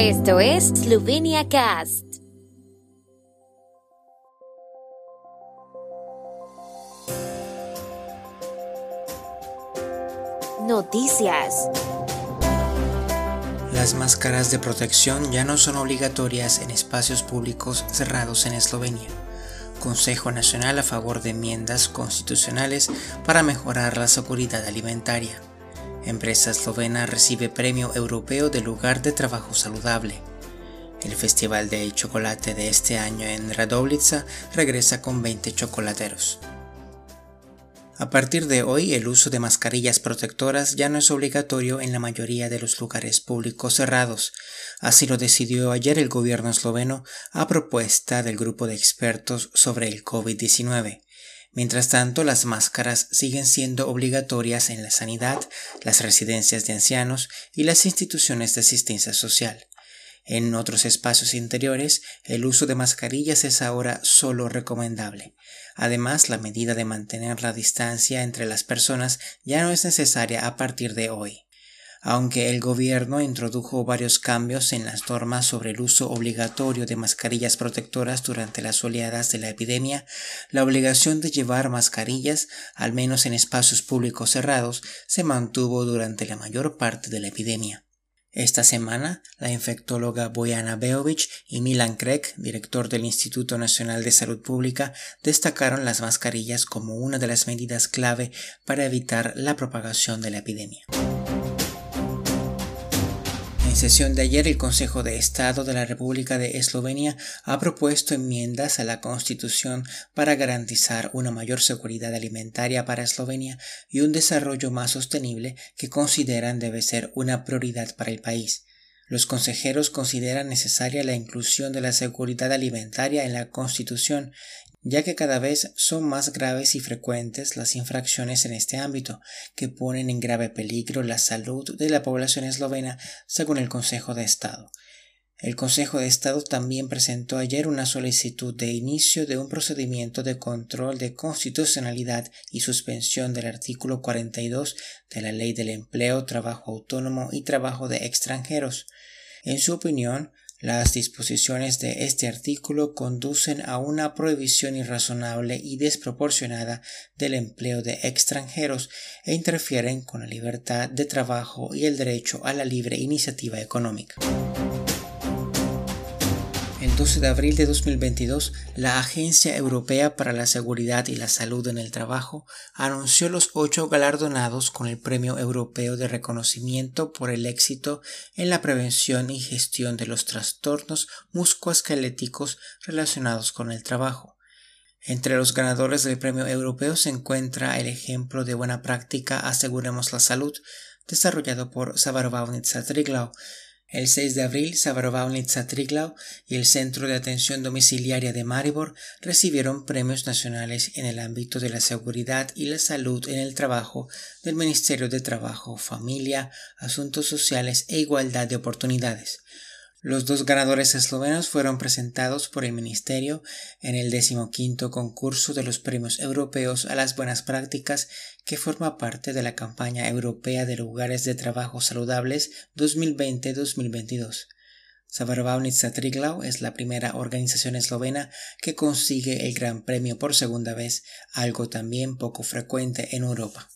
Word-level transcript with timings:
Esto 0.00 0.38
es 0.38 0.68
Slovenia 0.68 1.48
Cast. 1.48 2.04
Noticias. 10.60 11.68
Las 13.72 13.94
máscaras 13.94 14.52
de 14.52 14.60
protección 14.60 15.32
ya 15.32 15.42
no 15.42 15.56
son 15.56 15.74
obligatorias 15.74 16.60
en 16.60 16.70
espacios 16.70 17.24
públicos 17.24 17.84
cerrados 17.90 18.46
en 18.46 18.52
Eslovenia. 18.52 19.08
Consejo 19.80 20.30
Nacional 20.30 20.78
a 20.78 20.84
favor 20.84 21.22
de 21.22 21.30
enmiendas 21.30 21.88
constitucionales 21.88 22.88
para 23.26 23.42
mejorar 23.42 23.96
la 23.96 24.06
seguridad 24.06 24.64
alimentaria. 24.64 25.40
Empresa 26.08 26.52
eslovena 26.52 27.04
recibe 27.04 27.50
premio 27.50 27.94
europeo 27.94 28.48
de 28.48 28.62
lugar 28.62 29.02
de 29.02 29.12
trabajo 29.12 29.52
saludable. 29.52 30.14
El 31.02 31.14
Festival 31.14 31.68
de 31.68 31.92
Chocolate 31.92 32.54
de 32.54 32.70
este 32.70 32.96
año 32.96 33.26
en 33.26 33.52
Radovlica 33.52 34.24
regresa 34.54 35.02
con 35.02 35.20
20 35.20 35.52
chocolateros. 35.52 36.38
A 37.98 38.08
partir 38.08 38.46
de 38.46 38.62
hoy, 38.62 38.94
el 38.94 39.06
uso 39.06 39.28
de 39.28 39.38
mascarillas 39.38 40.00
protectoras 40.00 40.76
ya 40.76 40.88
no 40.88 40.96
es 40.96 41.10
obligatorio 41.10 41.78
en 41.78 41.92
la 41.92 41.98
mayoría 41.98 42.48
de 42.48 42.58
los 42.58 42.80
lugares 42.80 43.20
públicos 43.20 43.74
cerrados. 43.74 44.32
Así 44.80 45.06
lo 45.06 45.18
decidió 45.18 45.72
ayer 45.72 45.98
el 45.98 46.08
gobierno 46.08 46.48
esloveno 46.48 47.04
a 47.32 47.46
propuesta 47.48 48.22
del 48.22 48.38
grupo 48.38 48.66
de 48.66 48.74
expertos 48.74 49.50
sobre 49.52 49.88
el 49.88 50.04
COVID-19. 50.04 51.02
Mientras 51.58 51.88
tanto, 51.88 52.22
las 52.22 52.44
máscaras 52.44 53.08
siguen 53.10 53.44
siendo 53.44 53.88
obligatorias 53.88 54.70
en 54.70 54.84
la 54.84 54.92
sanidad, 54.92 55.40
las 55.82 56.02
residencias 56.02 56.66
de 56.66 56.74
ancianos 56.74 57.28
y 57.52 57.64
las 57.64 57.84
instituciones 57.84 58.54
de 58.54 58.60
asistencia 58.60 59.12
social. 59.12 59.66
En 60.24 60.54
otros 60.54 60.84
espacios 60.84 61.34
interiores, 61.34 62.02
el 62.22 62.46
uso 62.46 62.66
de 62.66 62.76
mascarillas 62.76 63.42
es 63.42 63.60
ahora 63.60 63.98
solo 64.04 64.48
recomendable. 64.48 65.34
Además, 65.74 66.28
la 66.28 66.38
medida 66.38 66.76
de 66.76 66.84
mantener 66.84 67.42
la 67.42 67.52
distancia 67.52 68.22
entre 68.22 68.46
las 68.46 68.62
personas 68.62 69.18
ya 69.42 69.64
no 69.64 69.72
es 69.72 69.84
necesaria 69.84 70.46
a 70.46 70.56
partir 70.56 70.94
de 70.94 71.10
hoy. 71.10 71.47
Aunque 72.00 72.48
el 72.48 72.60
gobierno 72.60 73.20
introdujo 73.20 73.84
varios 73.84 74.18
cambios 74.18 74.72
en 74.72 74.84
las 74.84 75.08
normas 75.08 75.46
sobre 75.46 75.70
el 75.70 75.80
uso 75.80 76.10
obligatorio 76.10 76.86
de 76.86 76.96
mascarillas 76.96 77.56
protectoras 77.56 78.22
durante 78.22 78.62
las 78.62 78.84
oleadas 78.84 79.32
de 79.32 79.38
la 79.38 79.48
epidemia, 79.48 80.06
la 80.50 80.62
obligación 80.62 81.20
de 81.20 81.30
llevar 81.30 81.70
mascarillas, 81.70 82.48
al 82.74 82.92
menos 82.92 83.26
en 83.26 83.34
espacios 83.34 83.82
públicos 83.82 84.30
cerrados, 84.30 84.82
se 85.06 85.24
mantuvo 85.24 85.84
durante 85.84 86.26
la 86.26 86.36
mayor 86.36 86.76
parte 86.76 87.10
de 87.10 87.20
la 87.20 87.28
epidemia. 87.28 87.84
Esta 88.30 88.62
semana, 88.62 89.22
la 89.38 89.50
infectóloga 89.50 90.28
Bojana 90.28 90.76
Beovic 90.76 91.28
y 91.48 91.62
Milan 91.62 91.96
Krek, 91.96 92.34
director 92.36 92.88
del 92.88 93.04
Instituto 93.04 93.56
Nacional 93.56 94.04
de 94.04 94.12
Salud 94.12 94.42
Pública, 94.42 94.92
destacaron 95.22 95.84
las 95.84 96.02
mascarillas 96.02 96.66
como 96.66 96.96
una 96.96 97.18
de 97.18 97.26
las 97.26 97.46
medidas 97.46 97.88
clave 97.88 98.30
para 98.66 98.84
evitar 98.84 99.32
la 99.34 99.56
propagación 99.56 100.20
de 100.20 100.30
la 100.30 100.38
epidemia. 100.38 100.84
Sesión 103.78 104.16
de 104.16 104.22
ayer, 104.22 104.48
el 104.48 104.58
Consejo 104.58 105.04
de 105.04 105.18
Estado 105.18 105.62
de 105.62 105.72
la 105.72 105.84
República 105.84 106.36
de 106.36 106.58
Eslovenia 106.58 107.16
ha 107.44 107.60
propuesto 107.60 108.12
enmiendas 108.12 108.80
a 108.80 108.84
la 108.84 109.00
Constitución 109.00 109.84
para 110.14 110.34
garantizar 110.34 111.12
una 111.12 111.30
mayor 111.30 111.60
seguridad 111.60 112.12
alimentaria 112.12 112.84
para 112.84 113.04
Eslovenia 113.04 113.56
y 113.88 114.00
un 114.00 114.10
desarrollo 114.10 114.72
más 114.72 114.90
sostenible 114.90 115.54
que 115.76 115.88
consideran 115.88 116.58
debe 116.58 116.82
ser 116.82 117.12
una 117.14 117.44
prioridad 117.44 117.94
para 117.94 118.10
el 118.10 118.20
país. 118.20 118.64
Los 119.08 119.26
consejeros 119.26 119.90
consideran 119.90 120.48
necesaria 120.48 121.02
la 121.02 121.14
inclusión 121.14 121.72
de 121.72 121.80
la 121.80 121.92
seguridad 121.92 122.52
alimentaria 122.52 123.24
en 123.24 123.32
la 123.32 123.50
Constitución 123.50 124.32
ya 124.82 125.02
que 125.02 125.14
cada 125.14 125.38
vez 125.38 125.72
son 125.76 126.04
más 126.04 126.32
graves 126.32 126.74
y 126.74 126.80
frecuentes 126.80 127.56
las 127.56 127.74
infracciones 127.76 128.44
en 128.44 128.52
este 128.52 128.78
ámbito, 128.78 129.20
que 129.54 129.68
ponen 129.68 130.08
en 130.08 130.20
grave 130.20 130.50
peligro 130.50 131.02
la 131.02 131.18
salud 131.18 131.76
de 131.76 131.90
la 131.90 132.02
población 132.02 132.44
eslovena, 132.44 132.98
según 133.26 133.58
el 133.58 133.68
Consejo 133.68 134.14
de 134.14 134.24
Estado. 134.24 134.70
El 135.40 135.54
Consejo 135.54 136.00
de 136.00 136.08
Estado 136.08 136.42
también 136.42 136.88
presentó 136.88 137.38
ayer 137.38 137.68
una 137.68 137.86
solicitud 137.86 138.52
de 138.52 138.72
inicio 138.72 139.24
de 139.24 139.38
un 139.38 139.48
procedimiento 139.48 140.24
de 140.24 140.36
control 140.36 140.98
de 140.98 141.14
constitucionalidad 141.14 142.28
y 142.50 142.60
suspensión 142.60 143.34
del 143.34 143.46
artículo 143.46 144.02
42 144.02 144.74
de 145.14 145.20
la 145.20 145.30
Ley 145.30 145.52
del 145.52 145.68
Empleo, 145.68 146.24
Trabajo 146.24 146.72
Autónomo 146.72 147.28
y 147.30 147.42
Trabajo 147.42 147.86
de 147.86 147.98
Extranjeros. 147.98 148.88
En 149.44 149.60
su 149.60 149.74
opinión, 149.74 150.32
las 150.60 150.94
disposiciones 150.94 151.78
de 151.78 152.04
este 152.04 152.26
artículo 152.26 152.94
conducen 152.94 153.62
a 153.64 153.78
una 153.78 154.16
prohibición 154.16 154.74
irrazonable 154.74 155.60
y 155.62 155.76
desproporcionada 155.76 156.82
del 157.16 157.34
empleo 157.34 157.80
de 157.80 158.00
extranjeros 158.02 158.90
e 159.24 159.34
interfieren 159.34 160.02
con 160.02 160.22
la 160.22 160.26
libertad 160.26 160.90
de 160.90 161.04
trabajo 161.04 161.76
y 161.76 161.86
el 161.86 161.96
derecho 161.96 162.44
a 162.44 162.52
la 162.52 162.64
libre 162.64 162.96
iniciativa 162.96 163.60
económica. 163.60 164.16
El 166.98 167.04
12 167.04 167.20
de 167.20 167.28
abril 167.28 167.54
de 167.54 167.66
2022, 167.66 168.52
la 168.74 168.98
Agencia 168.98 169.56
Europea 169.56 170.16
para 170.16 170.32
la 170.32 170.46
Seguridad 170.46 171.06
y 171.06 171.14
la 171.14 171.28
Salud 171.28 171.64
en 171.68 171.78
el 171.78 171.92
Trabajo 171.92 172.44
anunció 172.74 173.28
los 173.28 173.50
ocho 173.54 173.88
galardonados 173.88 174.72
con 174.72 174.88
el 174.88 174.98
Premio 174.98 175.38
Europeo 175.38 175.96
de 175.96 176.08
Reconocimiento 176.08 177.12
por 177.12 177.30
el 177.30 177.46
éxito 177.46 178.02
en 178.34 178.50
la 178.50 178.60
prevención 178.62 179.30
y 179.30 179.38
gestión 179.38 179.96
de 179.96 180.06
los 180.06 180.24
trastornos 180.24 181.06
muscoesqueléticos 181.30 182.58
relacionados 182.84 183.52
con 183.52 183.70
el 183.70 183.84
trabajo. 183.84 184.36
Entre 185.00 185.36
los 185.36 185.54
ganadores 185.54 186.02
del 186.02 186.18
premio 186.18 186.48
europeo 186.48 186.96
se 186.96 187.10
encuentra 187.10 187.78
el 187.78 187.86
ejemplo 187.86 188.44
de 188.44 188.54
buena 188.54 188.82
práctica 188.82 189.38
Aseguremos 189.38 190.12
la 190.12 190.18
Salud, 190.18 190.52
desarrollado 191.06 191.70
por 191.70 191.96
Sabarbaunitsa 191.96 192.84
Triglau, 192.84 193.30
el 193.90 194.06
6 194.06 194.34
de 194.34 194.42
abril, 194.42 194.76
Sabrovaunitsa 194.76 195.66
Triglau 195.66 196.14
y 196.46 196.56
el 196.56 196.66
Centro 196.66 197.08
de 197.08 197.14
Atención 197.14 197.62
Domiciliaria 197.62 198.32
de 198.32 198.44
Maribor 198.44 198.94
recibieron 199.22 199.86
premios 199.86 200.26
nacionales 200.26 200.92
en 200.96 201.06
el 201.06 201.18
ámbito 201.18 201.58
de 201.58 201.70
la 201.70 201.80
seguridad 201.80 202.50
y 202.54 202.66
la 202.66 202.78
salud 202.78 203.26
en 203.28 203.38
el 203.38 203.54
trabajo 203.54 204.08
del 204.42 204.56
Ministerio 204.56 205.08
de 205.08 205.20
Trabajo, 205.20 205.78
Familia, 205.78 206.50
Asuntos 206.76 207.26
Sociales 207.26 207.86
e 207.88 207.98
Igualdad 207.98 208.46
de 208.46 208.56
Oportunidades. 208.56 209.40
Los 210.00 210.26
dos 210.26 210.46
ganadores 210.46 210.94
eslovenos 210.94 211.48
fueron 211.48 211.76
presentados 211.76 212.48
por 212.48 212.64
el 212.64 212.72
Ministerio 212.72 213.42
en 213.80 213.96
el 213.96 214.12
decimoquinto 214.12 214.92
concurso 214.92 215.54
de 215.54 215.64
los 215.64 215.80
premios 215.80 216.20
europeos 216.20 216.84
a 216.86 216.94
las 216.94 217.16
buenas 217.16 217.42
prácticas 217.42 218.08
que 218.44 218.56
forma 218.56 218.96
parte 218.96 219.32
de 219.32 219.42
la 219.42 219.56
campaña 219.56 220.08
europea 220.08 220.66
de 220.66 220.76
lugares 220.76 221.24
de 221.24 221.34
trabajo 221.34 221.80
saludables 221.80 222.52
2020-2022. 222.76 224.46
Sabarbaunitsa 225.08 225.90
Triglau 225.90 226.44
es 226.44 226.60
la 226.60 226.74
primera 226.74 227.16
organización 227.16 227.74
eslovena 227.74 228.30
que 228.62 228.76
consigue 228.76 229.48
el 229.48 229.54
Gran 229.54 229.82
Premio 229.82 230.16
por 230.16 230.32
segunda 230.36 230.74
vez, 230.74 231.02
algo 231.32 231.68
también 231.68 232.18
poco 232.18 232.44
frecuente 232.44 233.16
en 233.16 233.24
Europa. 233.24 233.68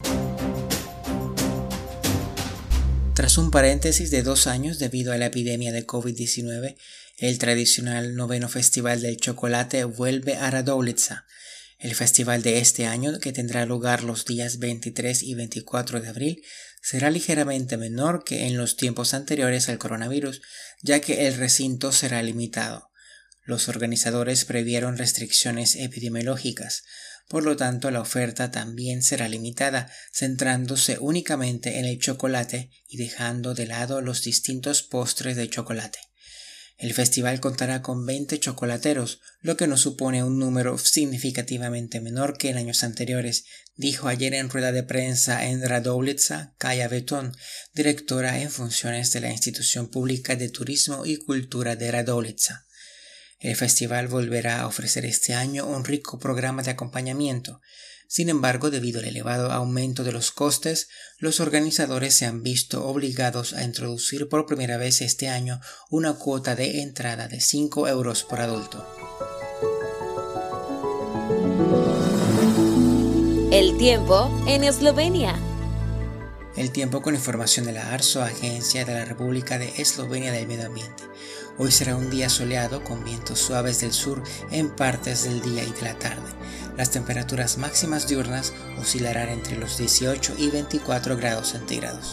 Tras 3.15 3.37
un 3.37 3.51
paréntesis 3.51 4.11
de 4.11 4.23
dos 4.23 4.47
años 4.47 4.79
debido 4.79 5.13
a 5.13 5.19
la 5.19 5.27
epidemia 5.27 5.71
de 5.71 5.87
COVID-19, 5.87 6.77
el 7.19 7.39
tradicional 7.39 8.17
noveno 8.17 8.49
Festival 8.49 9.03
del 9.03 9.19
Chocolate 9.19 9.85
vuelve 9.85 10.37
a 10.37 10.51
Radovlitsa. 10.51 11.27
El 11.79 11.95
festival 11.95 12.43
de 12.43 12.61
este 12.61 12.87
año, 12.87 13.19
que 13.21 13.33
tendrá 13.33 13.67
lugar 13.67 14.03
los 14.03 14.25
días 14.25 14.59
23 14.61 15.25
y 15.25 15.35
24 15.35 16.01
de 16.01 16.09
abril, 16.09 16.43
será 16.81 17.11
ligeramente 17.11 17.77
menor 17.77 18.25
que 18.25 18.47
en 18.47 18.57
los 18.57 18.77
tiempos 18.77 19.13
anteriores 19.13 19.69
al 19.69 19.77
coronavirus, 19.77 20.41
ya 20.81 21.01
que 21.01 21.27
el 21.27 21.37
recinto 21.37 21.93
será 21.93 22.23
limitado. 22.23 22.89
Los 23.45 23.69
organizadores 23.69 24.47
previeron 24.47 24.97
restricciones 24.97 25.77
epidemiológicas, 25.77 26.85
por 27.33 27.45
lo 27.45 27.57
tanto, 27.57 27.91
la 27.91 28.03
oferta 28.03 28.51
también 28.51 29.03
será 29.03 29.27
limitada, 29.27 29.91
centrándose 30.13 30.99
únicamente 31.01 31.79
en 31.79 31.87
el 31.87 31.99
chocolate 31.99 32.69
y 32.87 32.99
dejando 32.99 33.55
de 33.55 33.65
lado 33.65 34.03
los 34.03 34.23
distintos 34.23 34.83
postres 34.83 35.35
de 35.37 35.49
chocolate. 35.49 35.99
El 36.77 36.93
festival 36.93 37.41
contará 37.41 37.81
con 37.81 38.05
20 38.05 38.39
chocolateros, 38.39 39.21
lo 39.41 39.57
que 39.57 39.67
no 39.67 39.79
supone 39.79 40.23
un 40.23 40.39
número 40.39 40.77
significativamente 40.77 42.03
menor 42.03 42.37
que 42.37 42.51
en 42.51 42.59
años 42.59 42.85
anteriores, 42.85 43.47
dijo 43.77 44.09
ayer 44.09 44.35
en 44.35 44.51
rueda 44.51 44.71
de 44.71 44.83
prensa 44.83 45.47
en 45.47 45.67
Radovlitsa 45.67 46.55
Kaya 46.59 46.89
Betón, 46.89 47.35
directora 47.73 48.43
en 48.43 48.51
funciones 48.51 49.11
de 49.11 49.23
la 49.23 49.31
Institución 49.31 49.89
Pública 49.89 50.37
de 50.37 50.51
Turismo 50.51 51.07
y 51.07 51.17
Cultura 51.17 51.77
de 51.77 51.93
Radovlitsa. 51.93 52.67
El 53.43 53.57
festival 53.57 54.07
volverá 54.07 54.61
a 54.61 54.69
ofrecer 54.69 55.05
este 55.05 55.35
año 55.35 55.67
un 55.67 55.85
rico 55.85 56.21
programa 56.21 56.63
de 56.63 56.71
acompañamiento. 56.71 57.61
Sin 58.07 58.29
embargo, 58.29 58.71
debido 58.71 59.01
al 59.01 59.07
elevado 59.07 59.51
aumento 59.51 60.05
de 60.05 60.13
los 60.13 60.31
costes, 60.31 60.89
los 61.19 61.41
organizadores 61.41 62.15
se 62.15 62.27
han 62.27 62.45
visto 62.45 62.87
obligados 62.87 63.53
a 63.53 63.65
introducir 63.65 64.29
por 64.29 64.47
primera 64.47 64.77
vez 64.77 65.01
este 65.01 65.29
año 65.29 65.61
una 65.91 66.13
cuota 66.15 66.55
de 66.55 66.83
entrada 66.83 67.27
de 67.27 67.41
5 67.41 67.89
euros 67.89 68.23
por 68.23 68.41
adulto. 68.41 68.87
El 73.51 73.77
tiempo 73.77 74.31
en 74.47 74.63
Eslovenia. 74.63 75.52
El 76.55 76.71
tiempo 76.71 77.01
con 77.01 77.15
información 77.15 77.65
de 77.65 77.73
la 77.73 77.95
ARSO, 77.95 78.23
Agencia 78.23 78.85
de 78.85 78.93
la 78.93 79.07
República 79.07 79.59
de 79.59 79.73
Eslovenia 79.81 80.33
del 80.33 80.47
Medio 80.47 80.67
Ambiente. 80.67 81.05
Hoy 81.57 81.73
será 81.73 81.97
un 81.97 82.11
día 82.11 82.29
soleado 82.29 82.85
con 82.85 83.05
vientos 83.05 83.39
suaves 83.39 83.81
del 83.81 83.93
sur 83.93 84.23
en 84.51 84.69
partes 84.69 85.25
del 85.25 85.41
día 85.41 85.65
y 85.65 85.73
de 85.73 85.83
la 85.83 85.99
tarde. 85.99 86.31
Las 86.77 86.91
temperaturas 86.91 87.57
máximas 87.57 88.07
diurnas 88.07 88.53
oscilarán 88.79 89.31
entre 89.31 89.57
los 89.57 89.79
18 89.79 90.35
y 90.37 90.51
24 90.51 91.17
grados 91.17 91.49
centígrados. 91.49 92.11